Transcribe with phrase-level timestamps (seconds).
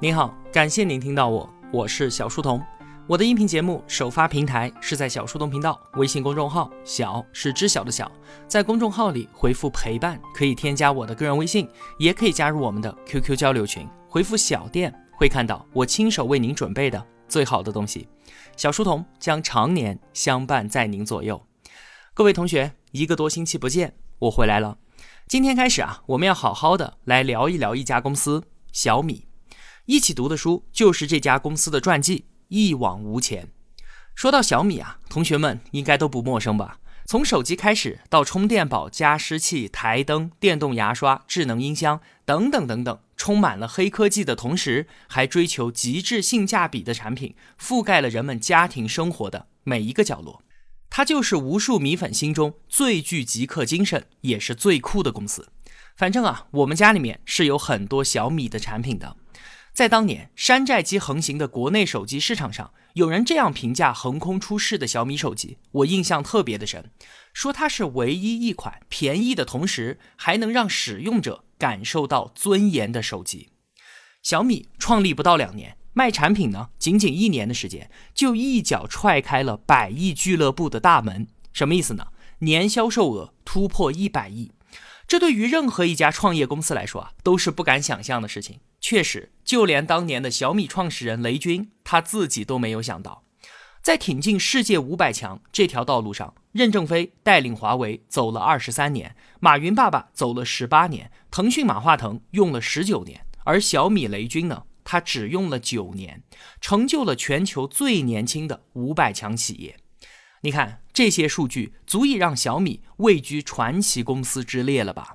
[0.00, 2.60] 您好，感谢您听到我，我是小书童。
[3.06, 8.10] 我的音频节目首发平台是在小书童频道微信公众号，小是知晓的小，
[8.48, 18.08] 在公众号里回复陪伴，可以添加我的个人微信，也可以加入我们的 QQ 交流群，回复小店会看到我亲手为您准备的最好的东西。
[18.56, 21.40] 小书童将常年相伴在您左右。
[22.12, 24.76] 各位同学，一个多星期不见，我回来了。
[25.28, 29.28] 今天开始啊，我们要好好的来聊一聊一家公司——小米。
[29.86, 33.44] 一起读的书就是这家公司的传记《一往无前》。
[34.14, 36.78] 说到小米啊，同学们应该都不陌生吧？
[37.04, 50.42] 从手机开始，到充电宝、加湿器、台灯、电动牙刷、智能音箱等等等等，充满了黑科技的同时，还追求极致性价比的产品，覆盖了人们家庭生活的每一个角落。
[50.88, 55.48] 它就是无数米粉心中最具极客精神，也是最酷的公司。
[55.94, 59.18] 反正啊，我们家里面是有很多小米的产品的。
[59.74, 66.92] 在当年山寨机横行的国内手机市场上，有人这样评价横空出世的小米手机，我印象特别的深，
[67.32, 73.48] 说它是唯一一款便宜的同时还能让使用者感受到尊严的手机。
[74.22, 81.26] 小米创立不到两年，卖产品呢，仅仅一年的时间就一脚踹开了百亿俱乐部的大门。
[81.52, 82.06] 什么意思呢？
[82.38, 84.52] 年销售额突破一百亿，
[85.08, 88.60] 这对于任何一家创业公司来说啊，都是不敢想象的事情。
[88.80, 93.22] 确实，就连当年的小米创始人雷军他自己都没有想到，
[93.80, 106.24] 在挺进世界五百强这条道路上，任正非带领华为走了二十三年，马云爸爸走了十八年，腾讯马化腾用了十九年，而小米雷军呢，他只用了九年，
[106.60, 109.76] 成就了全球最年轻的五百强企业。
[110.40, 115.14] 你看这些数据，足以让小米位居传奇公司之列了吧？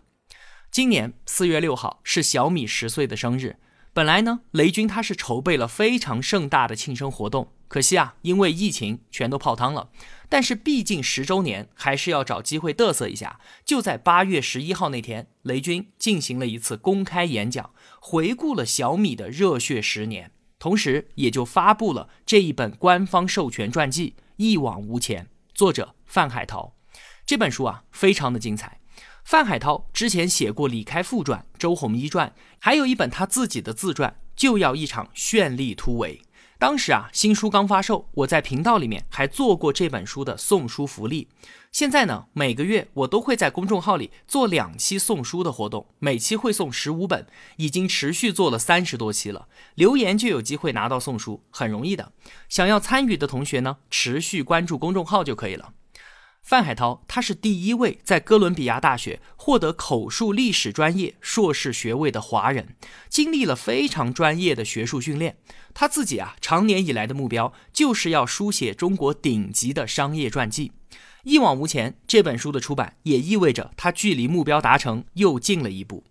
[0.72, 3.58] 今年四月六号是小米十岁的生日。
[3.92, 9.90] 本来呢，雷军他是筹备了非常盛大的庆生活动，可惜啊，因为疫情全都泡汤了。
[10.30, 13.40] 但是毕竟十周年，还是要找机会嘚瑟一下。
[13.66, 25.26] 就在八月十一号那天，雷军进行了一次公开演讲，回顾了小米的热血十年，同时也就发布了这一本官方授权传记《一往无前》，
[25.56, 26.76] 作者范海涛。
[27.26, 28.79] 这本书啊，非常的精彩。
[29.30, 36.20] 范海涛之前写过李开复传、周鸿祎传，还有一本他自己的自传，就要一场绚丽突围。
[36.58, 41.28] 当时啊，新书刚发售，我在频道里面还做过这本书的送书福利。
[41.72, 49.48] 现在呢，每个月我都会在公众号里做两期送书的活动，每期会送十五本，已经持续做了三十多期了。
[49.76, 52.14] 留言就有机会拿到送书，很容易的。
[52.50, 55.74] 想要参与的同学呢，持续关注公众号就可以了。
[56.50, 62.76] 范海涛，他是第一位在哥伦比亚大学获得口述历史专业硕士学位的华人，
[63.08, 65.38] 经历了非常专业的学术训练。
[65.76, 70.72] 他自己啊，长年以来的目标就是要书写中国顶级的商业传记。
[71.24, 76.04] 一往无前这本书的出版，也意味着他距离目标达成又近了一步。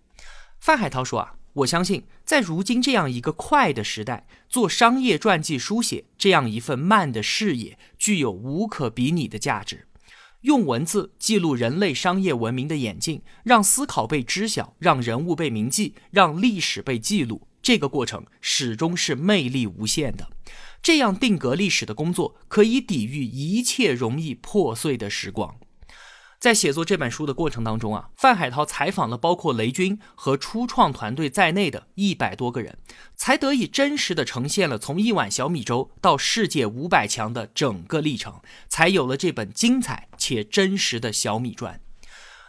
[0.60, 9.88] 范海涛说啊，我相信在如今这样一个快的时代，做商业传记书写这样一份慢的事业，具有无可比拟的价值。
[10.43, 20.31] 用文字记录人类商业文明的演进，让思考被知晓，让人物被铭记，让历史被记录，这个过程始终是魅力无限的。
[20.81, 25.56] 这样定格历史的工作，可以抵御一切容易破碎的时光。
[26.38, 32.78] 在写作这本书的过程当中啊，范海涛采访了包括雷军和初创团队在内的一百多个人，
[33.16, 41.81] 才得以真实的呈现了从一碗小米粥到世界五百强的整个历程，才有了这本精彩且真实的小米传。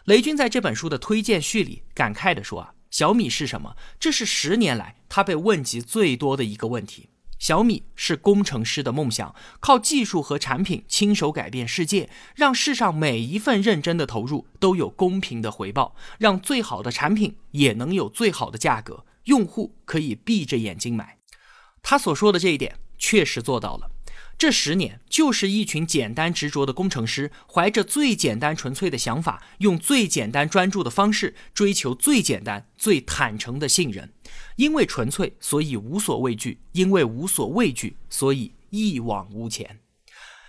[0.06, 3.76] 雷军在这本书的推荐序里感慨地说啊，小米是什么？
[4.00, 7.09] 这是十年来他被问及最多的一个问题。
[7.40, 21.18] 小米是工程师的梦想，靠技术和产品亲手改变世界，让世上每一份认真的投入都有公平的回报，让最好的产品也能有最好的价格，用户可以闭着眼睛买。
[21.82, 23.90] 他所说的这一点确实做到了。
[24.38, 34.14] 这十年就是一群简单执着的工程师，怀着最简单纯粹的想法，用最简单专注的方式，追求最简单最坦诚的信任。
[34.60, 39.80] 因为纯粹，所以无所畏惧；因为无所畏惧，所以一往无前。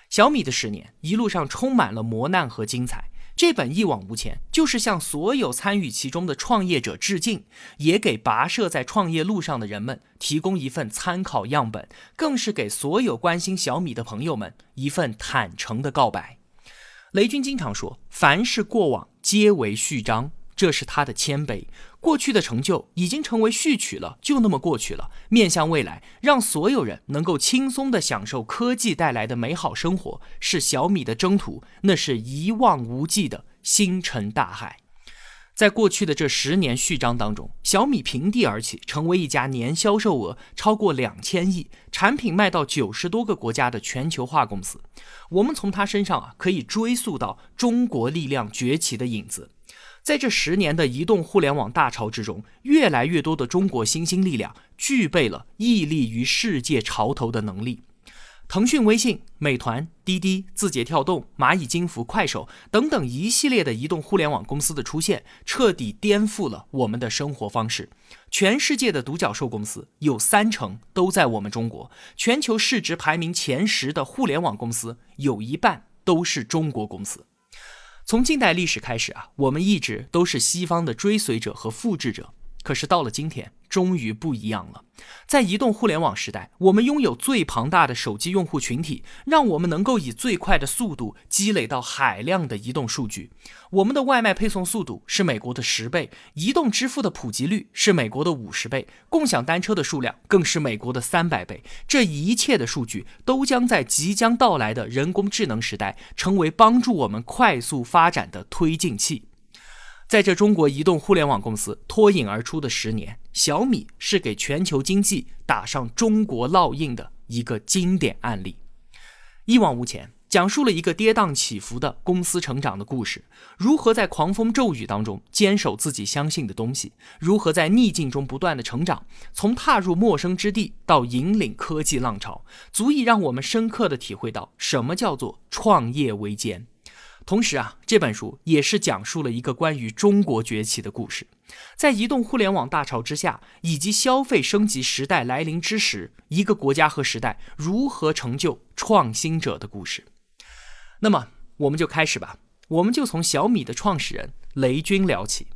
[0.09, 3.05] 小米的十年一路上充满了磨难和精彩。
[3.37, 7.45] 这本《一往无前》就是向所有参与其中的创业者致敬，
[7.79, 16.39] 也给跋涉在创业路上的人们提供一份参考样本，更是给所有关心小米的朋友们一份坦诚的告白。
[17.13, 21.65] 雷军经常说：“凡是过往，皆为序章。”这是他的谦卑。
[22.01, 25.11] 过去的成就已经成为序曲了，就那么过去了。
[25.31, 34.77] 面向未来，让所有人能够轻松地享受科技带来的美好生活，是小米的征途，那是一望无际的星辰大海。
[35.55, 44.83] 在过去的这十年序章当中，小米平地而起，成为一家年销售额超过两千亿、产品卖到九十多个国家的全球化公司。
[45.31, 49.53] 我们从他身上啊，可以追溯到中国力量崛起的影子。
[50.03, 57.83] 在这十年的移动互联网大潮之中，越来越多的中国新兴力量具备了屹立于世界潮头的能力。
[58.49, 67.91] 腾讯、微信、美团、滴滴、字节跳动、蚂蚁金服、快手等等一系列的移动互联网公司的出现，彻底颠覆了我们的生活方式。
[68.29, 77.27] 全世界的独角兽公司有三成都在我们中国，全球市值排名前十的互联网公司有一半都是中国公司。
[78.11, 82.35] 从近代历史开始啊，我们一直都是西方的追随者和复制者。
[82.63, 84.85] 可是到了今天，终于不一样了。
[85.27, 93.31] 在移动互联网时代，我们拥有最庞大的手机用户群体，让我们能够以最快的速度积累到海量的移动数据。
[93.71, 101.63] 我们的外卖配送速度是美国的十倍，移动支付的普及率是美国的五十倍，共享单车的数量更是美国的三百倍。
[101.89, 109.30] 这一切的数据都将在即将到来的人工智能时代，成为帮助我们快速发展的推进器。
[110.11, 118.57] 在这中国移动互联网公司脱颖而出的十年，小米是给全球经济打上中国烙印的一个经典案例。
[119.45, 123.25] 一往无前，讲述了一个跌宕起伏的公司成长的故事，
[123.57, 126.91] 如何在狂风骤雨当中坚守自己相信的东西，
[127.21, 136.67] 如何在逆境中不断的成长，从踏入陌生之地到引领科技浪潮，足以让我们深刻的体会到什么叫做创业维艰。
[137.31, 141.29] 同时啊，这本书也是讲述了一个关于中国崛起的故事，
[141.77, 150.07] 在移动互联网大潮之下，以及消费升级时代来临之时，一个国家和时代如何成就创新者的故事。
[151.03, 151.29] 那么，
[151.59, 152.39] 我们就开始吧。
[152.67, 155.47] 我们就从小米的创始人雷军聊起。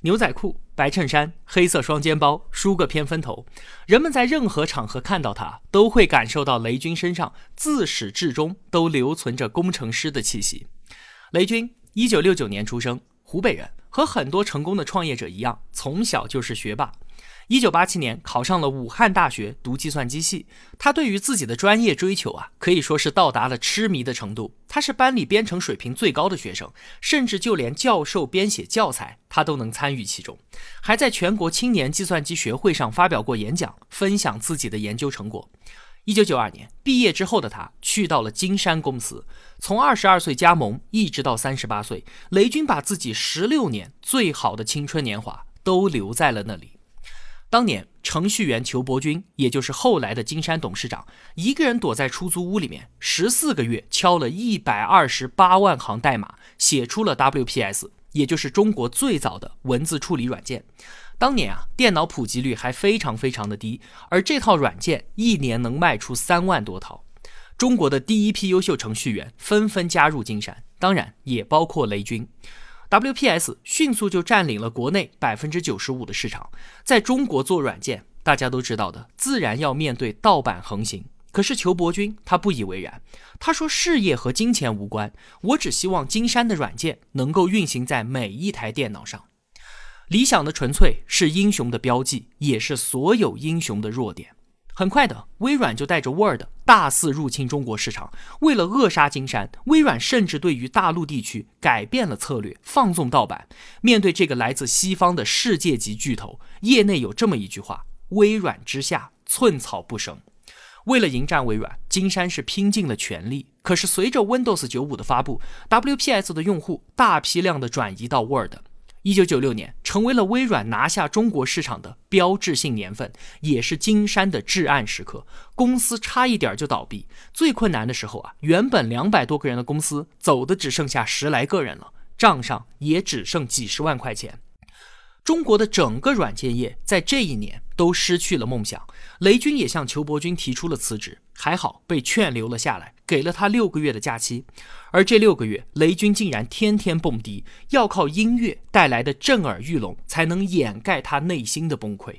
[0.00, 3.44] 牛仔裤、白衬衫、黑色双肩包，梳个偏分头，
[3.86, 10.66] 人们在任何场合看到他，都会感受到雷军身上自始至终都留存着工程师的气息。
[11.34, 16.92] 雷军一九六九年出生，湖北人，和很多成功的创业者一样，从小就是学霸。
[17.48, 20.46] 一九八七年考上了武汉大学读计算机系，
[20.78, 24.54] 他对于自己的专业追求啊，可以说是到达了痴迷的程度。
[24.68, 30.38] 他是班里编程水平最高的学生，甚至就连教授编写教材，他都能参与其中，
[30.80, 35.50] 还在全国青年计算机学会上发表过演讲，分享自己的研究成果。
[36.04, 39.26] 一九九二年毕业之后的他去到了金山公司，
[39.58, 46.72] 从二十二岁加盟一直到三十八岁，雷军把自己十六年最好的青春年华都留在了那里。
[47.48, 51.06] 当年程序员裘伯君，也就是后来的金山董事长，
[51.36, 60.64] 一个人躲在出租屋里面，十四个月敲了一百二十八万行代码，写出了 WPS，也就是中国最早的文字处理软件。
[61.18, 63.80] 当年啊，电脑普及率还非常非常的低，
[64.10, 67.04] 而这套软件一年能卖出三万多套。
[67.56, 72.28] 中国的第一批优秀程序员纷纷加入金山，当然也包括雷军。
[72.90, 76.50] WPS 迅速就占领了国内百分之九十五的市场。
[76.84, 81.04] 在中国做软件，大家都知道的，自然要面对盗版横行。
[81.32, 83.02] 可是裘伯君他不以为然，
[83.40, 89.24] 他说：“事业和金钱无关，我只希望金山的软件能够运行在每一台电脑上。”
[90.08, 94.34] 理想的纯粹是英雄的标记，也是所有英雄的弱点。
[94.76, 98.12] 很快的，微软就带着 Word 大肆入侵中国市场。
[98.40, 103.46] 为了扼杀金山，微软甚至对于大陆地区改变了策略，放纵盗版。
[103.82, 110.18] 面对这个来自西方的世界级巨头，业内有这么一句话：“微软之下，寸草不生。”
[110.86, 113.46] 为了迎战微软，金山是拼尽了全力。
[113.62, 118.54] 可是随着 Windows 九五的发布，WPS 的用户大批量的转移到 Word。
[119.04, 125.26] 一九九六年，成为了微软拿下中国市场的标志性年份，也是金山的至暗时刻。
[125.54, 134.40] 公司差一点就倒闭，最困难的时候啊，原本两百多个人的公司，走的只剩下十来个人了，账上也只剩几十万块钱。
[135.22, 138.86] 中国的整个软件业在这一年都失去了梦想，
[139.18, 144.44] 雷军也向裘伯君提出了辞职，还好被劝留了下来，给了他六个月的假期。
[144.92, 152.14] 而这六个月，雷军竟然天天蹦迪，要靠音乐带来的震耳欲聋才能掩盖他内心的崩溃。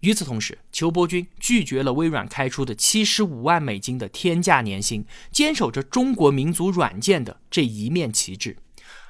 [0.00, 8.56] 与此同时，裘伯君拒绝了微软开出的七十五万美金的天价年薪，坚守着中国民族软件的这一面旗帜。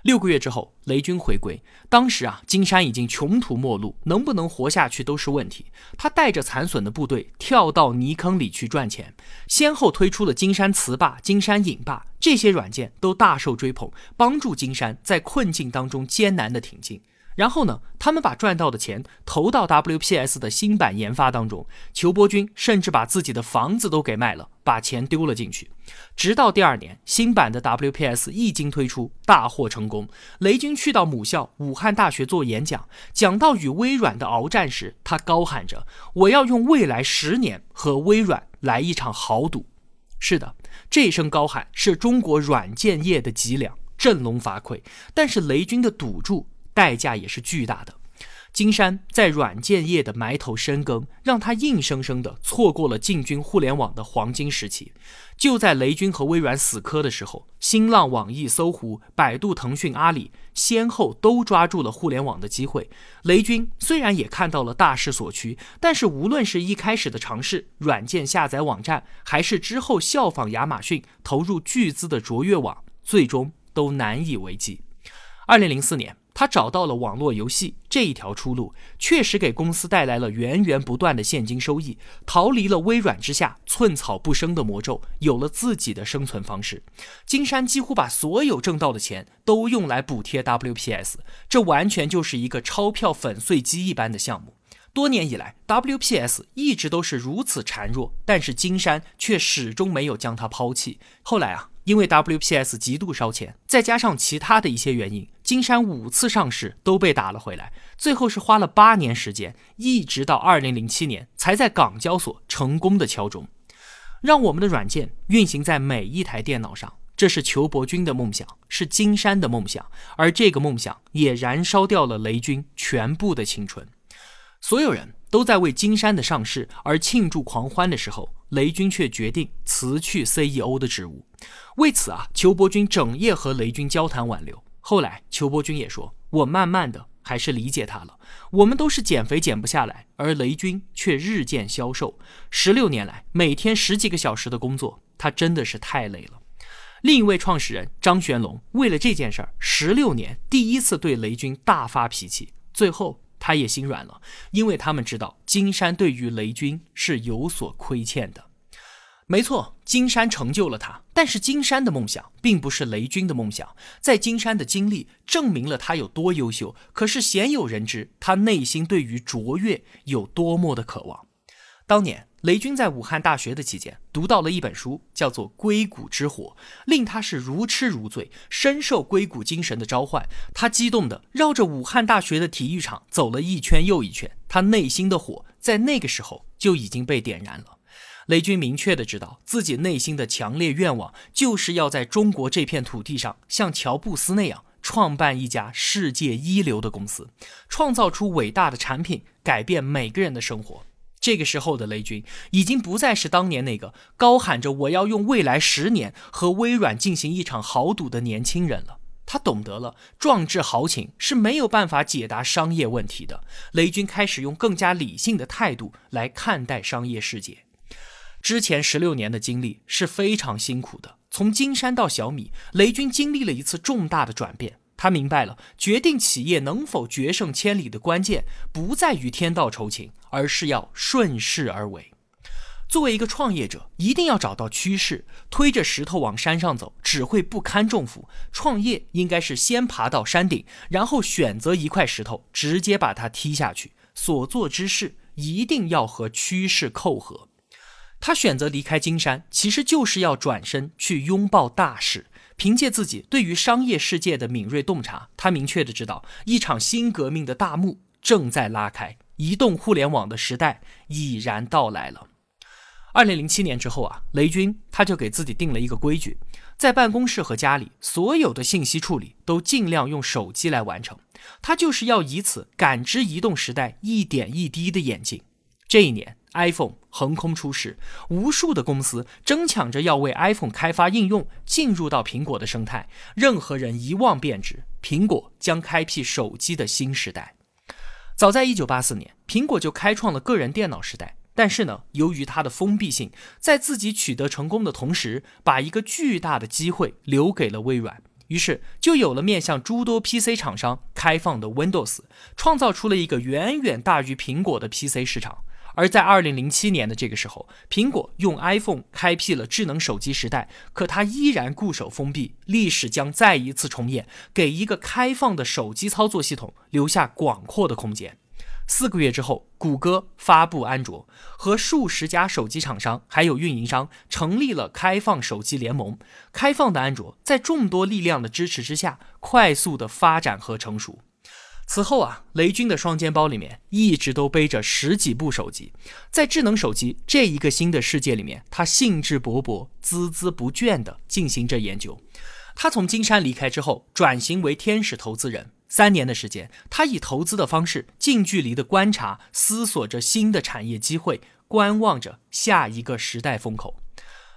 [0.04, 1.62] 六个月之后，雷军回归。
[1.88, 5.64] 当时啊，金山已经穷途末路，能不能活下去都是问题。
[5.96, 9.14] 他带着残损的部队跳到泥坑里去赚钱，
[9.49, 17.00] 先后推出了金山词霸、金山影霸这些软件，都大受追捧，帮助金山在困境当中艰难的挺进。
[17.34, 21.66] 然后呢，他们把赚到的钱投到 WPS 的新版研发当中。
[21.92, 25.70] 裘伯军甚至把自己的房子都给卖了，把钱丢了进去。
[26.14, 30.08] 直到第二年，新版的 WPS 一经推出，大获成功。
[30.38, 39.66] 雷军去到母校武汉大学做演讲，讲到与微软的鏖战时，他高喊着：“我要用未来十年和微软来一场豪赌。”
[40.20, 40.54] 是的，
[40.88, 44.80] 这一声高喊是中国软件业的脊梁，振聋发聩。
[45.12, 46.46] 但是雷军的赌注。
[46.74, 47.94] 代价也是巨大的。
[48.52, 54.92] 金山在软件业的埋头深耕，让他硬生生的错过了进军互联网的黄金时期。
[55.36, 62.88] 就在雷军和微软死磕的时候，新浪、网易、搜狐、百度、腾讯、阿里先后都抓住了互联网的机会。
[63.24, 74.82] 雷军虽然也看到了大势所趋，但是无论是一开始的尝试软件下载网站，还是之后效仿亚马逊投入巨资的卓越网，最终都难以为继。
[75.48, 76.16] 二零零四年。
[76.34, 86.82] 他找到了网络游戏这一条出路，确实给公司带来了源源不断的现金收益，逃离了微软之下寸草不生的魔咒，有了自己的生存方式。
[87.24, 91.14] 金山几乎把所有挣到的钱都用来补贴 WPS，
[91.48, 94.54] 这完全就是一个钞票粉碎机一般的项目。
[94.92, 100.98] 多年以来，WPS 一直都是如此孱弱，但是金山却始终没有将它抛弃。
[101.22, 101.70] 后来啊。
[101.84, 113.46] 因为 WPS 极度烧钱，再加上其他的一些原因，金山五次上市都被打了回来，最后是花了八年时间，一直到二零零七年才在港交所成功的敲钟，
[114.22, 116.94] 让我们的软件运行在每一台电脑上。
[117.14, 119.86] 这是裘伯军的梦想，是金山的梦想，
[120.16, 123.86] 而这个梦想也燃烧掉了雷军全部的青春。
[124.62, 131.26] 所有人都在为金山的上市而庆祝狂欢的时候，雷军却决定辞去 CEO 的职务。
[131.76, 134.63] 为此啊，裘伯军整夜和雷军交谈挽留。
[134.86, 138.18] 后来，邱伯军也说：“我慢慢的还是理解他了。
[138.50, 142.18] 我们都是减肥减不下来，而雷军却日渐消瘦。
[142.50, 146.42] 十六年来，每天十几个小时的工作，他真的是太累了。”
[147.00, 158.50] 另一位创始人张玄龙为了这件事儿，十六年第一次对雷军大发脾气，最后他也心软了，因为他们知道金山对于雷军是有所亏欠的。
[159.26, 163.74] 没错，金山成就了他，但是金山的梦想并不是雷军的梦想。
[164.00, 171.26] 在金山的经历证明了他有多优秀，可是鲜有人知他内心对于卓越有多么的渴望。
[171.86, 176.54] 当年雷军在武汉大学的期间，读到了一本书，叫做《硅谷之火》，
[176.84, 180.26] 令他是如痴如醉，深受硅谷精神的召唤。
[180.52, 187.73] 他激动地绕着武汉大学的体育场走了一圈又一圈，他内心的火在那个时候就已经被点燃了。
[188.26, 197.30] 雷军明确的知道自己内心的强烈愿望，就是要在中国这片土地上，像乔布斯那样创办一家世界一流的公司，
[197.68, 200.84] 创造出伟大的产品，改变每个人的生活。
[201.20, 208.98] 这个时候的雷军，已经不再是当年那个高喊着我要用未来十年和微软进行一场豪赌的年轻人了。
[209.24, 213.42] 他懂得了壮志豪情是没有办法解答商业问题的。
[213.72, 217.64] 雷军开始用更加理性的态度来看待商业世界。
[218.44, 221.16] 之前十六年的经历是非常辛苦的。
[221.30, 224.78] 从金山到小米，雷军经历了一次重大的转变。
[224.98, 232.12] 他明白了，决定企业能否决胜千里的关键，不在于天道酬勤，而是要顺势而为。
[232.86, 235.24] 作为一个创业者，一定要找到趋势。
[235.48, 238.28] 推着石头往山上走，只会不堪重负。
[238.52, 243.92] 创业应该是先爬到山顶，然后选择一块石头，直接把它踢下去。
[244.14, 247.48] 所做之事一定要和趋势扣合。
[248.26, 252.24] 他选择离开金山，其实就是要转身去拥抱大势。
[252.56, 262.28] 凭借自己对于商业世界的敏锐洞察，他明确的知道一场新革命的大幕正在拉开，移动互联网的时代已然到来了。
[263.12, 266.38] 二零零七年之后啊，雷军他就给自己定了一个规矩，
[266.78, 271.18] 在办公室和家里所有的信息处理都尽量用手机来完成，
[271.60, 275.42] 他就是要以此感知移动时代一点一滴的演进。
[275.86, 276.38] 这一年。
[276.54, 283.08] iPhone 横空出世，无数的公司争抢着要为 iPhone 开发应用，进入到苹果的生态。
[283.37, 287.54] 任何人一望便知，苹果将开辟手机的新时代。
[288.37, 291.37] 早在1984年，苹果就开创了个人电脑时代。
[291.56, 293.30] 但是呢，由于它的封闭性，
[293.61, 298.20] 在自己取得成功的同时，把一个巨大的机会留给了微软。
[298.49, 302.18] 于是就有了面向诸多 PC 厂商开放的 Windows，
[302.56, 305.58] 创造出了一个远远大于苹果的 PC 市场。
[305.94, 312.54] 而在二零零七年的这个时候，苹果用 iPhone 开辟了智能手机时代，可它依然固守封闭。
[312.66, 318.38] 历史将再一次重演，给一个开放的手机操作系统留下广阔的空间。
[318.86, 326.18] 四个月之后，谷歌发布安卓，和数十家手机厂商还有运营商成立了开放手机联盟。
[326.52, 331.20] 开放的安卓在众多力量的支持之下，快速的发展和成熟。
[331.86, 335.92] 此后啊，雷军的双肩包里面一直都背着十几部手机，
[336.30, 342.18] 在智能手机这一个新的世界里面，他兴致勃勃、孜孜不倦地进行着研究。
[342.74, 345.70] 他从金山离开之后，转型为天使投资人。
[345.86, 354.00] 三年的时间，他以投资的方式近距离的观察、思索着新的产业机会，观望着下一个时代风口。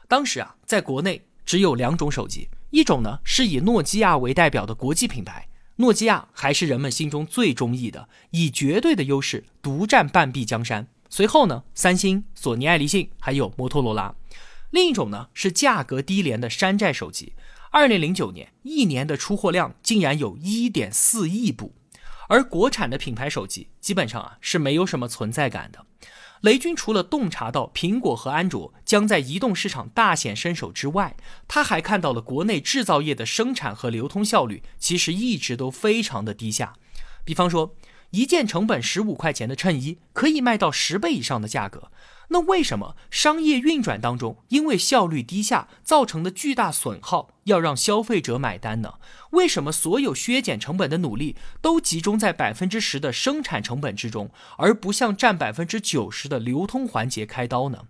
[0.07, 10.87] 当时啊，在国内只有两种手机，一种呢是以诺基亚为代表的国际品牌，诺基亚还是人们心中最中意的，以绝对的优势独占半壁江山。
[11.09, 14.13] 随后呢，三星、索尼、爱立信还有摩托罗拉。
[14.71, 17.33] 另一种呢是价格低廉的山寨手机。
[17.69, 21.75] 二零零九年一年的出货量竟然有一点四亿部，
[22.27, 25.85] 而国产的品牌手机基本上啊是没有什么存在感的。
[26.41, 31.15] 雷军除了洞察到苹果和安卓将在移动市场大显身手之外，
[31.47, 36.73] 他还看到了国内制造业的生产和流通效率其实一直都非常的低下。
[37.25, 37.75] 比方说，
[38.11, 41.91] 一件成本十五块钱的衬衣可以卖到十倍以上的价格。
[42.29, 48.95] 那为什么商业运转当中，因为效率低下造成的巨大损耗要让消费者买单呢？
[49.31, 57.83] 为什么所有削减成本的努力都集中在百分之十的生产成本之中，而不向占百分之九十的流通环节开刀呢？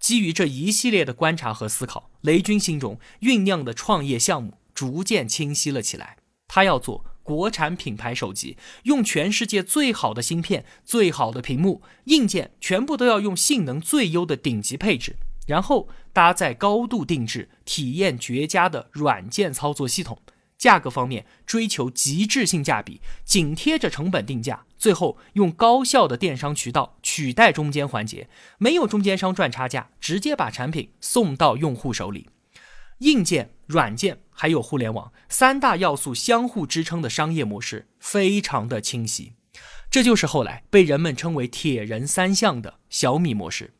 [0.00, 6.16] 基于这一系列的观察和思考，雷军心中酝酿的创业项目逐渐清晰了起来。
[6.48, 7.04] 他要做。
[7.24, 15.16] 国产品牌手机用全世界最好的芯片、最好的屏幕、硬件，全部都要用性能最优的顶级配置，
[15.48, 20.20] 然后搭载高度定制、体验绝佳的软件操作系统。
[20.56, 24.64] 价格方面追求极致性价比，紧贴着成本定价。
[24.78, 32.28] 最后用高效的电商渠道取代中间环节，没有中间商赚差价，直接把产品送到用户手里。
[33.04, 39.34] 硬件、软件还有互联网三大要素相互支撑的商业模式非常的清晰，
[39.90, 43.74] 这就是后来被人们称为“铁人三项”的小米模式。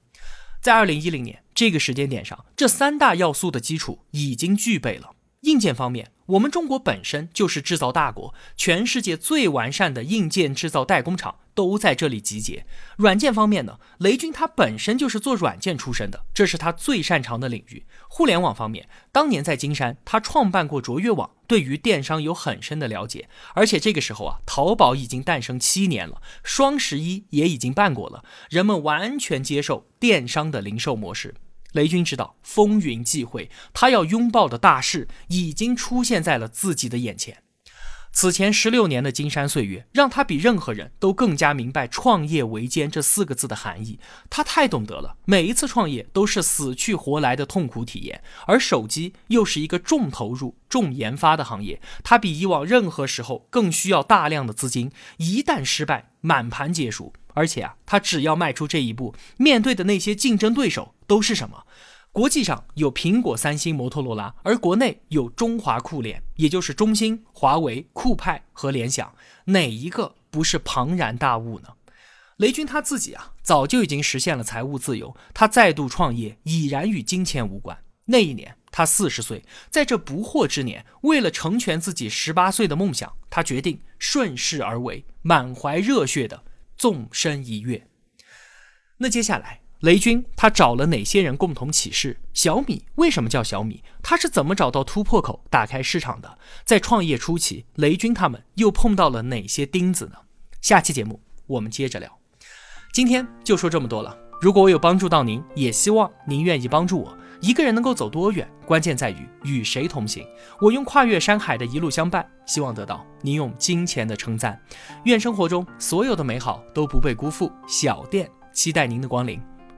[0.61, 5.15] 在二零一零年这个时间点上，这三大要素的基础已经具备了。
[5.41, 12.67] 硬件方面，我们中国本身就是制造大国，全世界最完善的硬件制造代工厂都在这里集结。
[12.97, 17.85] 软件方面呢，雷军他本身就是做软件出身的，这是他最擅长的领域。
[18.09, 23.29] 互联网方面，当年在金山，他创办过卓越网，对于电商有很深的了解。
[23.55, 31.35] 而且这个时候啊，淘宝已经诞生七年了，双十一也已经办过了，人们完全接受电商的零售模式。
[31.73, 37.44] 雷军知道风云际会，他要拥抱的大势已经出现在了自己的眼前。
[38.17, 43.99] 此前十六年的金山岁月，让他比任何人都更加明白“创业维艰”这四个字的含义。
[44.31, 54.93] 他太懂得了，每一次创业都是死去活来的痛苦体验，而手机又是一个重投入、重研发的行业，他比以往任何时候更需要大量的资金。
[55.17, 57.13] 一旦失败，满盘皆输。
[57.37, 61.65] 而且啊，他只要迈出这一步，面对的那些竞争对手都是什么？
[62.15, 69.13] 国际上有苹果、三星、摩托罗拉，而国内有中华酷联，也就是中兴、华为、酷派和联想，
[69.47, 71.71] 哪一个不是庞然大物呢？
[72.37, 77.77] 雷军他自己啊，早就已经实现了财务自由，他再度创业已然与金钱无关。
[78.05, 86.45] 那一年他四十岁，在这不惑之年，为了成全自己十八岁的梦想，他决定顺势而为，满怀热血的。
[86.77, 87.89] 纵身一跃，
[88.99, 92.19] 那接下来雷军他找了哪些人共同起事？
[92.33, 93.83] 小米为什么叫小米？
[94.03, 96.39] 他是怎么找到突破口、打开市场的？
[96.65, 100.13] 在创业初期，雷军他们又碰到了哪些钉子呢？
[100.63, 102.19] 下期节目我们接着聊。
[102.95, 104.17] 今天就说这么多了。
[104.41, 107.19] 如果我有帮助到您，也希望您愿意帮助我。
[107.43, 110.27] 一个人能够走多远，关键在于与谁同行。
[110.63, 114.59] 我用跨越山海的一路相伴，希望得到您用金钱的称赞。
[115.05, 117.53] 愿生活中所有的美好都不被辜负。
[117.69, 119.39] 小店期待您的光临。